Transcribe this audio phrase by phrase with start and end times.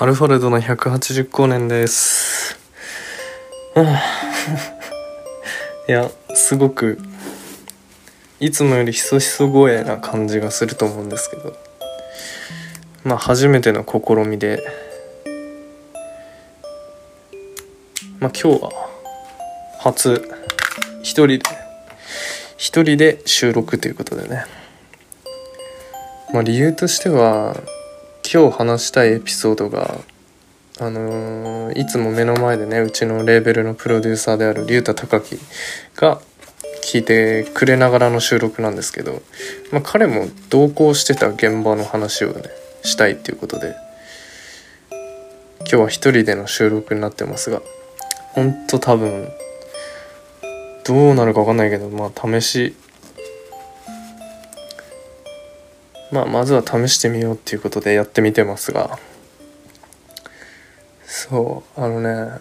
[0.00, 2.56] アルファルドの180光年です。
[5.88, 7.00] いや、すごく、
[8.38, 11.56] いつもよりひそひそ声な感じがすると思うんですけど、
[13.02, 14.62] まあ、初めての試みで、
[18.20, 18.70] まあ、今日は、
[19.80, 20.30] 初、
[21.02, 21.40] 一人で、
[22.56, 24.46] 一人で収録ということでね。
[26.32, 27.56] まあ、理由としては、
[28.30, 30.00] 今日話したいエピソードが
[30.78, 35.38] あのーいつも目の前でねうちのレーベルのプロデューサーである竜太隆樹
[35.96, 36.20] が
[36.84, 39.22] 聞いてくれながらの収録なんですけど、
[39.72, 42.42] まあ、彼も同行してた現場の話をね
[42.82, 43.74] したいっていうことで
[45.60, 47.62] 今日は一人での収録になってますが
[48.32, 49.28] ほんと多分
[50.84, 52.76] どうなるか分かんないけどまあ試し
[56.10, 58.98] まあまずは試してみようっていうことでやってみてますが。
[61.04, 62.38] そうあのね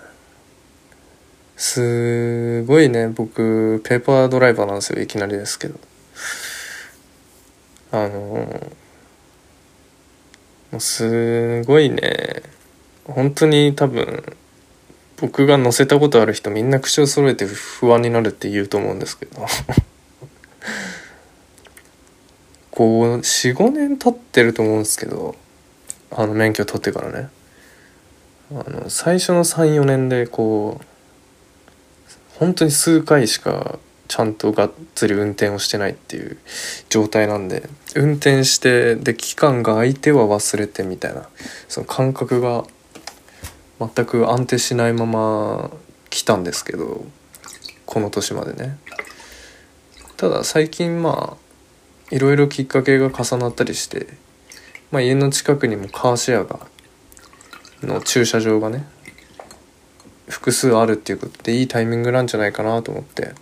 [1.56, 5.80] すごいね僕ペーパードライバーなんですよいきなりですけど。
[7.92, 8.20] あの
[10.72, 12.44] もうすごいね
[13.06, 14.24] 本当に多分
[15.20, 19.46] 僕が乗せたことある人みんな口を揃えて不安になるって言うと思うんですけど。
[22.78, 25.36] こう45年経ってると思うんですけど
[26.12, 27.30] あの免許取ってからね。
[28.52, 30.86] あの最初の34年でこう
[32.38, 36.38] 本当に数回しかちゃんとがっつり運転をしてないっていう
[36.88, 41.28] 状態なんで運転してで期間が空いては忘れてみたいな
[41.68, 42.64] その感覚が
[43.80, 45.72] 全く安定しないまま
[46.12, 47.04] 来たんですけど
[47.88, 48.78] この年までね。
[50.16, 51.47] ただ最近まあ
[52.12, 54.08] いろいろきっかけが重なったりして、
[54.92, 56.60] まあ、家の近くにもカーシェアが
[57.84, 58.88] の駐車場がね
[60.28, 63.34] 複数あるっていうことでいいタイミングなんじゃないかなと思って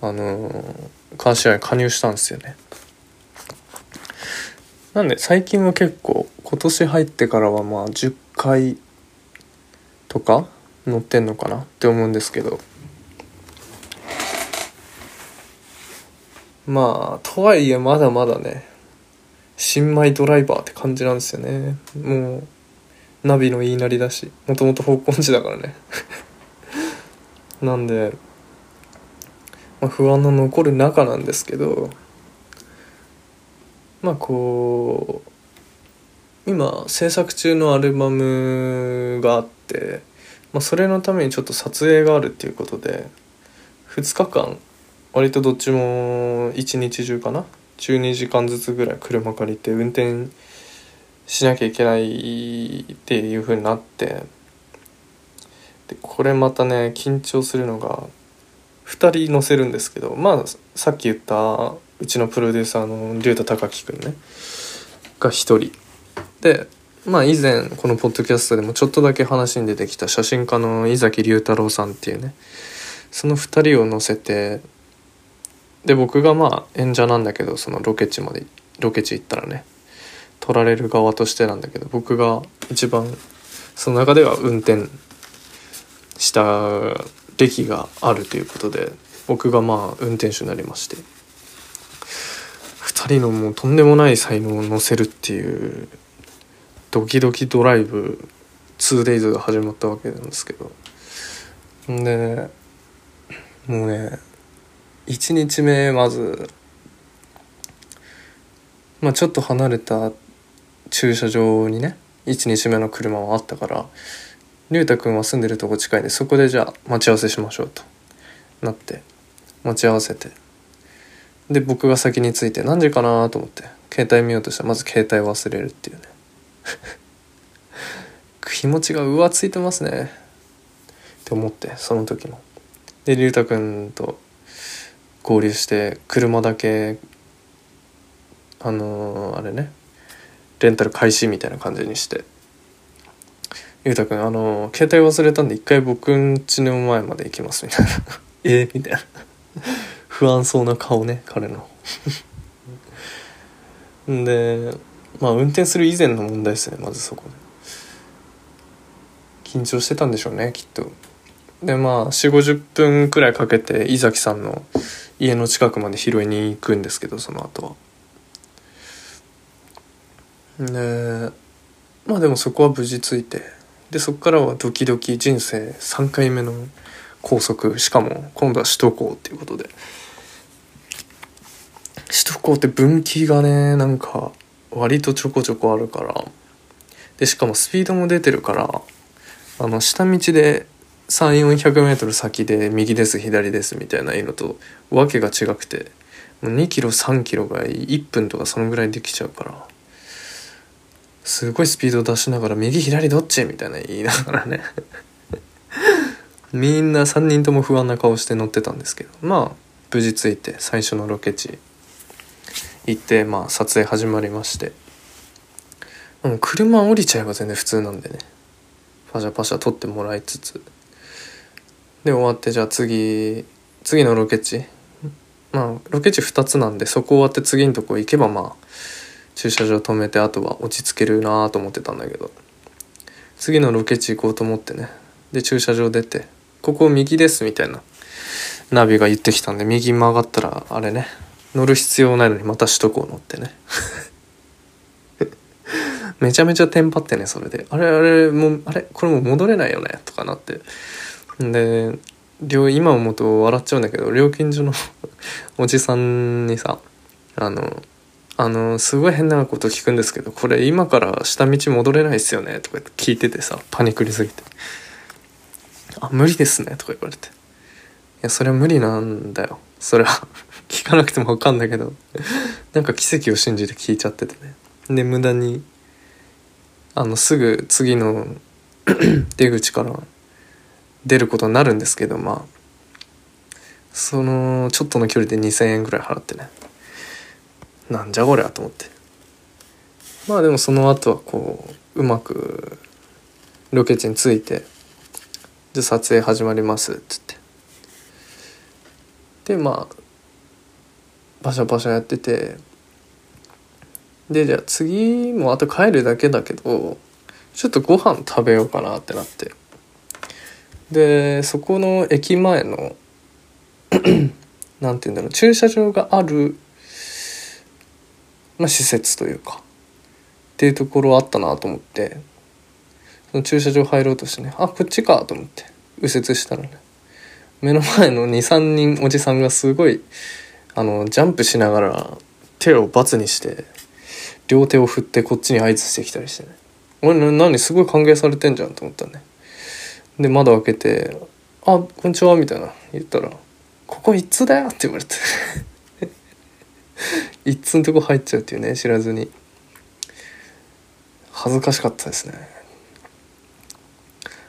[0.00, 2.56] あのーカーシェアに加入したんですよね。
[4.94, 8.76] なんで最近は結構今年入ってからはまあ10回
[10.08, 10.48] とか
[10.86, 12.58] 乗ってんのかなって思うんですけど
[16.70, 18.64] まあとはいえまだまだね
[19.56, 21.76] 新米ドライバーって感じなんですよね。
[22.00, 22.46] もう
[23.24, 25.74] ナビの言いなりだしもともと方向音痴だからね。
[27.60, 28.12] なんで、
[29.80, 31.90] まあ、不安の残る中なんですけど
[34.00, 35.22] まあこ
[36.46, 40.02] う今制作中のアルバムがあって、
[40.52, 43.08] まあ、それのためにちょっと撮影があるっていうことで
[43.88, 44.56] 2日間
[45.12, 47.44] 割とどっちも一日中かな
[47.78, 50.28] ？12時間ずつぐらい車借りて運転
[51.26, 54.22] しなきゃいけないっていう風になって。
[55.88, 58.04] でこれまたね緊張するのが
[58.86, 60.44] 2人乗せるんですけどまあ
[60.76, 64.14] さっき言ったうちのプロデューサーの竜太隆樹くんね。
[65.18, 65.72] が1人。
[66.40, 66.68] で
[67.06, 72.34] まあ以前このポッドキャストでもちょっとだけ話に出てきた写真家の井崎龍太郎さんっていうね。
[73.10, 74.60] その2人を乗せて
[75.84, 78.44] で僕がまあ演者なんだけどそのロケ地まで
[78.80, 79.64] ロケ地行ったらね
[80.40, 83.06] 撮られる側としてなんだけど僕が一番
[83.74, 84.88] その中では運転
[86.18, 86.42] した
[87.38, 88.92] 歴があるということで
[89.26, 95.88] 僕がまあ運転手になりまして2人のもうとんでもない才能を乗せるっていう
[96.90, 98.28] ドキドキドライブ
[98.78, 100.70] 2days が始まったわけなんですけど。
[101.90, 102.48] んで
[103.66, 104.18] もうね
[105.06, 106.48] 1日目まず
[109.00, 110.12] まあちょっと離れた
[110.90, 111.96] 駐車場にね
[112.26, 113.86] 1日目の車はあったから
[114.70, 117.82] 龍太君は住んでるとこ近いんでそこでじゃあ待ち合わせしましょうと
[118.62, 119.02] なって
[119.64, 120.30] 待ち合わせて
[121.50, 126.02] で僕が先に着いて何時かなと思って携帯見ようとしたらまず携帯忘れるっていうね。
[128.46, 130.12] 気持ちが浮ついてますね。
[131.22, 132.40] って思ってその時の。
[133.04, 134.18] で龍太君と
[135.22, 136.98] 合流して車だけ
[138.60, 139.72] あのーあれね
[140.60, 142.24] レンタル開始みたいな感じにして
[143.84, 147.92] 「ゆうたくんあのー携帯忘れたんで一回僕ん家の前まで行きます」みたいな
[148.44, 148.68] 「え？
[148.72, 149.00] みたいな。
[150.08, 151.66] 不安そうな顔ね彼の。
[154.10, 154.70] んで
[155.18, 157.30] まあ運転する以前の問題ですねまずそこで。
[159.44, 160.90] 緊張してたんでしょうねきっと。
[161.62, 164.62] でまあ4 5 0分くらいかけて井崎さんの
[165.20, 167.76] 家の近くまで拾いに行くんですけどその後
[170.58, 170.66] は。
[170.66, 171.30] で
[172.06, 173.42] まあでもそこは無事ついて
[173.90, 176.52] でそこからはドキドキ人生3回目の
[177.22, 179.70] 高速しかも今度は首都高っていうことで。
[182.12, 184.32] 首都高って分岐がねなんか
[184.72, 186.24] 割とちょこちょこあるから。
[187.18, 188.82] でしかもスピードも出てるから
[189.58, 190.66] あの下道で
[191.10, 194.58] 3400m 先で右です左ですみたいなのと
[194.90, 195.90] わけが違くて
[196.40, 199.66] もう2キロ3キロが1分とかそのぐらいできちゃうから
[201.24, 204.62] すごいスピード出しながら右左どっちみたいな言いながらね。
[206.52, 209.56] みんな3人とも不安な顔して乗ってたんですけどまあ
[209.92, 211.58] 無事着いて最初のロケ地
[212.86, 214.72] 行ってまあ撮影始まりまして。
[216.22, 218.18] もう車降りちゃえば全然普通なんでね。
[219.12, 220.60] パシャパシャ撮ってもらいつつ。
[222.04, 223.44] で終わってじゃあ次
[223.84, 224.64] 次のロケ地。
[225.52, 228.66] まあロケ地2つなんでそこ終わって次のとこ行けばまあ
[229.34, 232.30] 駐車場止めてあとは落ち着けるなと思ってたんだけど。
[233.40, 234.90] 次のロケ地行こうと思ってね。
[235.32, 236.26] で駐車場出て
[236.60, 237.80] 「ここ右です」みたいな
[238.70, 241.06] ナビが言ってきたんで右曲がったらあれね
[241.54, 243.54] 乗る必要ないのにまた首都高乗ってね。
[246.20, 250.60] めちゃめちゃテンパってねそれで「あれあれもうあれこれもう戻れないよね」とかなって。
[251.40, 251.98] で
[252.70, 254.72] 今思うと笑っちゃうんだけど料金所の
[255.58, 256.78] おじさんにさ
[257.36, 257.82] あの
[258.36, 264.42] あのすごい変なこと聞くんですけどこれ今から下道戻れないっすよねとか聞いててさパニクりすぎて
[266.00, 267.28] 「あ無理ですね」とか言われて
[268.20, 269.58] 「いやそれは無理なんだよ。
[269.78, 270.26] それは
[270.68, 271.94] 聞かなくても分かんだけど。
[272.74, 274.54] なんか奇跡を信じて聞いちゃっててね。
[274.94, 275.62] で無駄に
[276.94, 278.26] あのすぐ次の
[279.36, 279.98] 出口から
[281.06, 282.60] 出ることになるんですけどまあ
[283.92, 286.48] そのちょっとの距離で2,000円ぐらい払ってね。
[287.90, 288.86] なんじゃこりゃと思って。
[290.28, 292.78] まあでもその後はこううまく
[293.72, 294.64] ロケ地に着いて
[295.72, 297.36] で撮影始まりますっつって。
[299.44, 299.96] でまあ
[301.42, 302.56] バシャバシャやってて
[304.30, 306.96] でじゃあ次もあと帰るだけだけど
[307.54, 309.52] ちょっとご飯食べようかなってなって。
[310.92, 312.96] でそこの駅前の
[314.80, 316.56] なんて言うんだろう駐車場がある
[318.60, 319.62] まあ、施設というかっ
[320.58, 322.18] ていうところあったなと思って
[323.30, 325.64] その駐車場入ろうとしてねあこっちかと思って
[325.96, 326.70] 右折したらね。
[327.62, 330.02] 目の前の23人おじさんがすごい
[330.74, 332.18] あのジャンプしながら
[332.58, 333.64] 手をバツにして
[334.48, 336.50] 両手を振ってこっちに合図してきたりしてね。
[337.02, 337.58] 俺何？
[337.58, 339.22] すごい歓迎されてんじゃんと思ったね。
[340.20, 341.16] で窓開けて
[341.64, 343.30] 「あこんにちは」みたいな言ったら
[343.86, 345.16] 「ここ一通だよ」って言われて。
[347.46, 349.30] 一通のとこ入っちゃうっていうね知らずに。
[351.32, 352.34] 恥ずかしかったですね。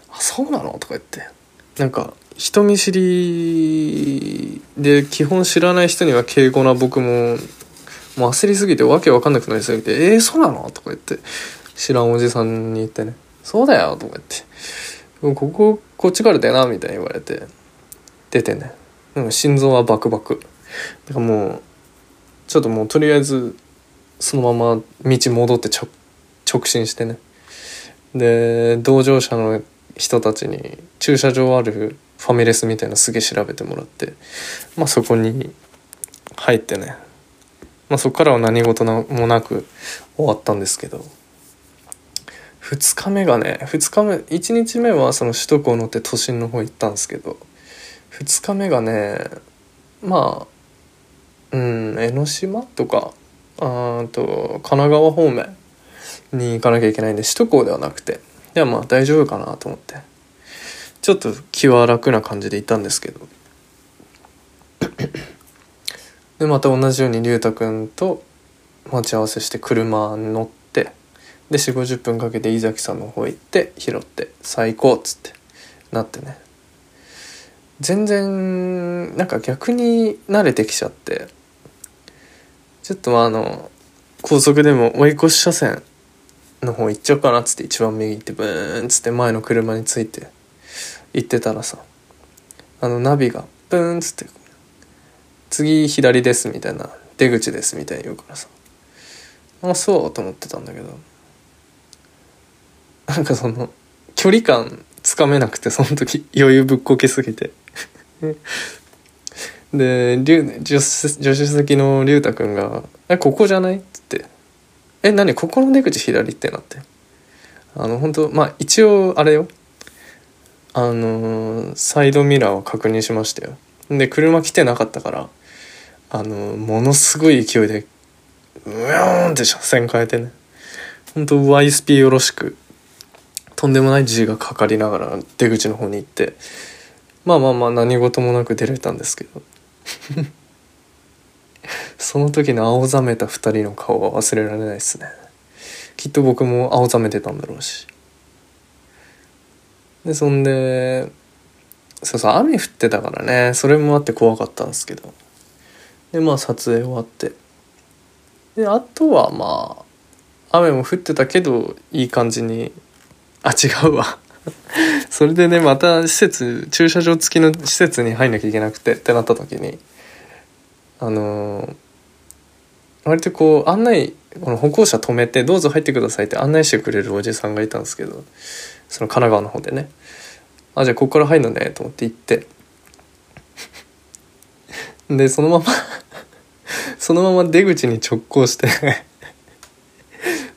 [0.09, 0.77] あそうなの？
[0.77, 1.21] とか言って。
[1.77, 7.37] なんか人見知りで基本知らない人には敬語な僕も
[8.17, 11.19] もう焦りすぎてわけわかんなくなりすぎて「えー、そうなの?」とか言って。
[11.81, 14.35] 知らんおじさんに言ってね「そうだよ」とか言って
[15.21, 17.43] 「こここっちから出な」みたいに言われて。
[18.31, 18.71] 出てね。
[19.13, 20.41] なんか心臓はバクバク。
[21.05, 21.61] だからもう
[22.47, 23.55] ちょっともうとりあえず
[24.19, 25.69] そのまま道戻って
[26.51, 27.17] 直進してね。
[28.15, 29.61] で同乗者の
[29.97, 34.13] 人たちに駐車場あるファミレスみたいなすげえ調べてもらって。
[34.77, 35.53] まあそこに
[36.37, 36.95] 入ってね。
[37.89, 39.65] まあそこからは何事もなく
[40.15, 41.05] 終わったんですけど。
[42.71, 47.37] 2日目がね2日目1日目はその首都高乗って都心の方行ったんですけど
[48.11, 49.19] 2日目がね
[50.01, 50.47] まあ
[51.51, 53.13] うん江ノ島とか
[53.59, 55.55] あと神奈川方面
[56.31, 58.21] に行かなきゃいけないんで首都高ではなくて
[58.53, 59.95] ではまあ大丈夫かなと思って
[61.01, 63.27] ちょっと気は楽な感じで行ったんですけど。
[66.39, 68.23] でまた同じように龍太君と
[68.91, 70.91] 待ち合わせして車に乗って
[71.51, 75.33] で4 5 0分かけて井崎さんの方行って拾って最高っつって
[75.91, 76.37] なってね。
[77.81, 81.27] 全然なんか逆に慣れてきちゃって。
[82.83, 83.69] ちょっとまあの
[84.21, 85.83] 高速でも追い越し車線
[86.61, 90.27] の方行っちゃおうかなっつって一番右行ってブーンっつって前の車について
[91.13, 91.77] 行ってたらさ
[92.79, 94.25] あのナビがブーンっつって
[95.49, 98.47] 次左ですみたいな出口ですみたいに言うからさ。
[99.63, 100.97] あそうと思ってたんだけど。
[103.11, 103.69] なんかその
[104.15, 107.51] 距離感つかめなくてその時余裕ぶっこけすぎて。
[109.73, 114.25] で助手席の龍太君が「えここじゃない?」っつって
[115.01, 115.33] 「え何？
[115.33, 116.79] ここの出口左?」ってなって
[117.75, 119.47] 「あの本当まあ一応あれよ。
[120.73, 123.57] あのサイドミラーを確認しましたよ。
[123.89, 125.29] で車来てなかったから
[126.09, 127.85] あのものすごい勢いで
[128.65, 130.31] うーんって車線変えてね。
[131.13, 132.55] ほんと YSP よろしく
[133.61, 136.33] とんでもない G がかかりながら出口の方に行って
[137.25, 139.43] まあまあまあ何事もなく出れたんですけど。
[141.99, 145.05] その時の青ざめた2人の顔は忘れられないですね。
[145.95, 147.85] きっと僕も青ざめてたんだろうし。
[150.05, 151.11] でそんで
[152.01, 153.53] そうそう雨降ってたからね。
[153.53, 155.13] それもあって怖かったんですけど。
[156.13, 157.33] でまあ撮影終わって。
[158.55, 159.85] であとはま
[160.49, 162.71] あ雨も降ってたけどいい感じに
[163.43, 164.17] あ違うわ。
[165.09, 169.77] それでねまた施設駐車場付きの施設に入んなきゃいけなくてってなった時に
[170.99, 171.75] あのー
[173.03, 178.23] 割とこう案内この歩行者止めて「どうぞ入ってください」って案内してくれるおじさんがいたんですけど
[178.87, 179.89] その神奈川の方でね
[180.75, 182.47] 「あじゃあここから入るのね」と思って行って。
[185.09, 185.65] でそのまま
[186.97, 188.69] そのまま出口に直行して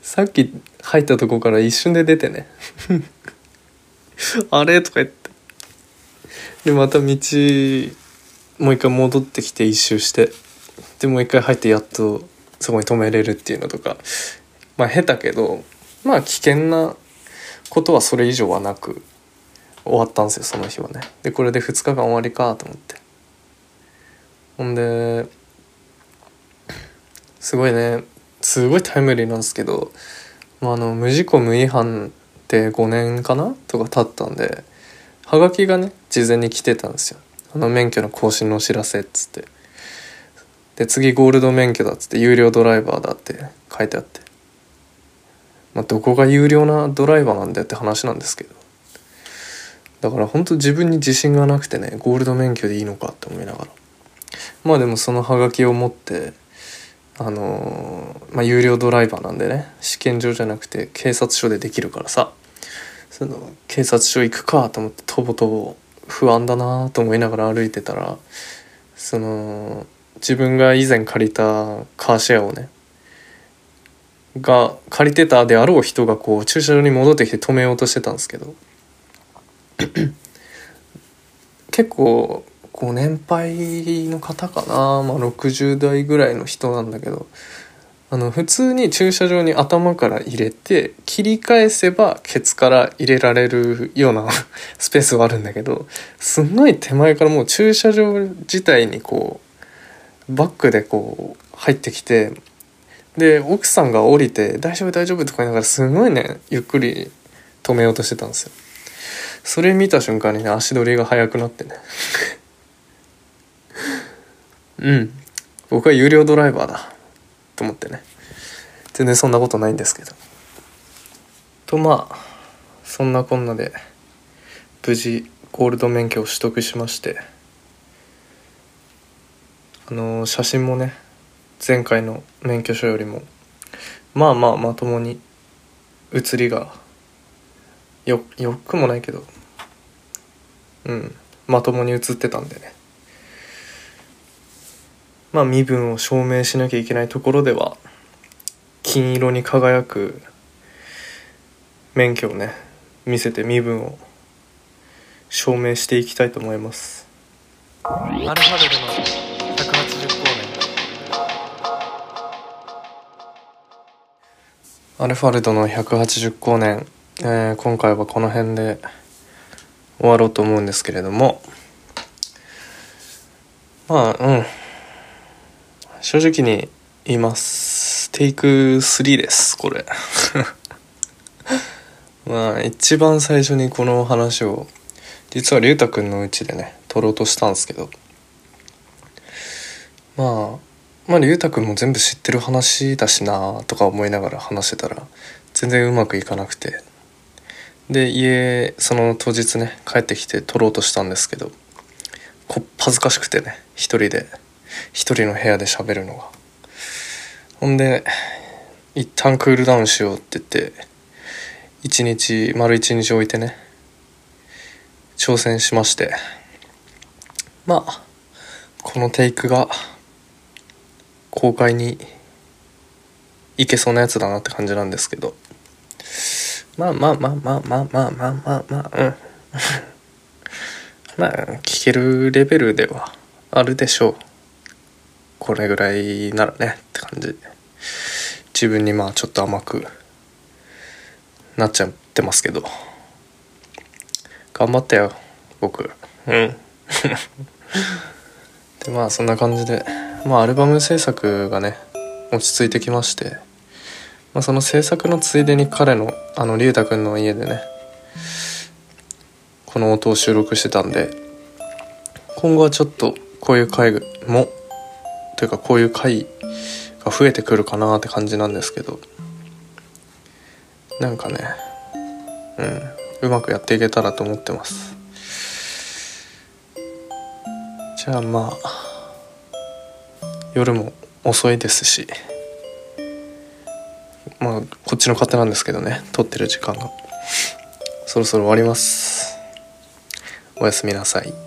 [0.01, 2.47] さっき入ったとこから一瞬で出てね。
[4.51, 4.81] あれ？
[4.81, 5.29] とか言って。
[6.65, 10.31] でまた道もう一回戻ってきて一周して。
[10.99, 12.27] でもう一回入ってやっと
[12.59, 13.97] そこに止めれるっていうのとか。
[14.77, 15.63] まあ下手けど
[16.03, 16.95] まあ危険な
[17.69, 19.01] ことはそれ以上はなく
[19.83, 21.01] 終わったんですよその日はね。
[21.23, 22.95] でこれで2日間終わりかと思って。
[24.57, 25.27] ほんで
[27.39, 28.03] すごいね。
[28.41, 29.91] すごいタイムリーなんですけど、
[30.61, 32.11] まあ、あの無事故無違反
[32.45, 34.63] って5年かなとか経ったんで
[35.25, 37.19] はがきがね事前に来てたんですよ。
[37.55, 39.45] あの免許の更新のお知らせっつって。
[40.75, 44.21] で次ゴールド免許だっつって有料ドライバーだって書いてあって。
[45.73, 48.53] まあどこが有料なドライバーなんだよって話なんですけど。
[50.01, 53.71] だから本当自分に自信がなくてねゴールド免許でいいのかって思いながら。
[54.63, 56.33] まあでもそのハガキを持って
[57.17, 62.31] あのまあ有料ドライバーなんでね試験場じゃなくて警察署でできるからさ
[63.09, 65.75] その警察署行くかと思ってとぼとぼ
[66.07, 68.17] 不安だなと思いながら歩いてたら
[68.95, 69.85] その
[70.17, 72.69] 自分が以前借りたカーシェアをね
[74.41, 78.53] が借りてたであろう人がこう駐車場に戻ってきて止めようとしてたんですけど
[81.71, 82.45] 結構
[82.75, 83.55] こう年配
[84.09, 84.67] の方かな、
[85.01, 87.25] まあ、60代ぐらいの人なんだけど。
[88.11, 94.29] あの普通に駐車場に頭から入れて切り返せばケツから入れられるような
[94.77, 95.87] スペースはあるんだけど
[96.19, 99.41] すんごい手前からもう駐車場自体にこ
[100.29, 102.31] うバックでこう入ってきて
[103.17, 107.11] で奥さんが降りて「大丈夫大丈夫」とか言いながらすごいねゆっくり
[107.63, 108.51] 止めようとしてたんですよ。
[109.43, 111.71] それ見た瞬間にね足取りが速くなってね。
[114.79, 115.13] うん。
[115.69, 116.93] 僕は有料ドライバーだ。
[117.55, 118.03] と思ってね。
[118.93, 120.11] 全然そんなことないんですけど。
[121.65, 122.15] とまあ
[122.83, 123.73] そんなこんなで
[124.85, 127.19] 無事ゴールド免許を取得しまして。
[129.87, 130.93] あの写真もね
[131.65, 133.21] 前回の免許証よりも
[134.15, 135.19] まあまあまともに
[136.11, 136.73] 写りが
[138.05, 139.23] よよくもないけど
[140.85, 141.15] うん
[141.45, 142.73] まともに写ってたんでね。
[145.35, 147.75] まあ身分を証明しなきゃいけないところでは
[148.83, 150.21] 金色に輝く
[151.93, 152.53] 免許をね
[153.05, 153.97] 見せて身分を
[155.27, 157.05] 証明していきたいと思います。
[157.83, 158.87] アルファベルの
[159.57, 160.47] 180光年。
[164.99, 166.87] アルファルドの180光年、
[167.19, 168.79] えー今回はこの辺で
[169.99, 171.41] 終わろうと思うんですけれども。
[173.89, 174.45] まあうん。
[176.05, 176.69] 正直に
[177.03, 178.11] 言います。
[178.11, 179.83] テイク3ですこれ。
[182.31, 184.67] まあ一番最初にこの話を
[185.31, 187.89] 実は龍太くんのうちでね撮ろうとしたんですけど。
[190.15, 190.59] まあ
[191.07, 195.07] まあ龍太くんも全部知ってる話だしなとか思いながら話してたら
[195.55, 196.83] 全然うまくいかなくて。
[197.89, 201.51] で家その当日ね帰ってきて撮ろうとしたんですけど
[202.47, 204.44] こっぱずかしくてね一人で。
[204.93, 206.29] 一人の部屋で喋るのが。
[207.59, 208.03] ほんで
[208.93, 210.73] 一旦クールダウンしようって言って
[211.83, 213.55] 一日丸一日置いてね
[215.17, 216.15] 挑戦しまして。
[217.65, 218.01] まあ
[218.83, 219.67] このテイクが
[221.31, 221.97] 公開に
[223.57, 225.33] いけそうなやつだなって感じなんですけど。
[226.77, 229.15] まあまあまあまあまあまあまあまあまあうん。
[231.17, 231.31] まあ
[231.63, 233.13] 聞けるレベルでは
[233.51, 234.34] あるでしょう。
[235.39, 237.35] これぐらいならねって感じ。
[238.53, 239.85] 自分にまあちょっと甘く
[241.57, 242.63] なっちゃってますけど。
[244.53, 245.11] 頑張ったよ
[245.59, 245.91] 僕。
[246.27, 246.55] うん。
[248.85, 249.83] でまあそんな感じで
[250.25, 251.77] まあアルバム制作がね
[252.31, 253.37] 落ち着いてきまして、
[254.33, 257.61] まあ、その制作のついでに彼のあの龍太くんの家でね
[259.65, 261.09] この音を収録してたんで
[262.37, 263.91] 今後はちょっとこういう回
[264.27, 264.49] も
[265.37, 266.25] というかこういう回
[267.03, 268.99] が増えてくるかなって感じなんですけど。
[270.99, 271.39] なんかね
[272.57, 274.95] うんうまくやっていけたらと思ってます。
[277.97, 278.57] じゃあまあ
[280.53, 282.07] 夜も遅いですし
[284.39, 286.89] まあこっちの勝手なんですけどね撮ってる時間が。
[288.05, 289.35] そろそろ終わります。
[290.57, 291.44] おやすみなさい。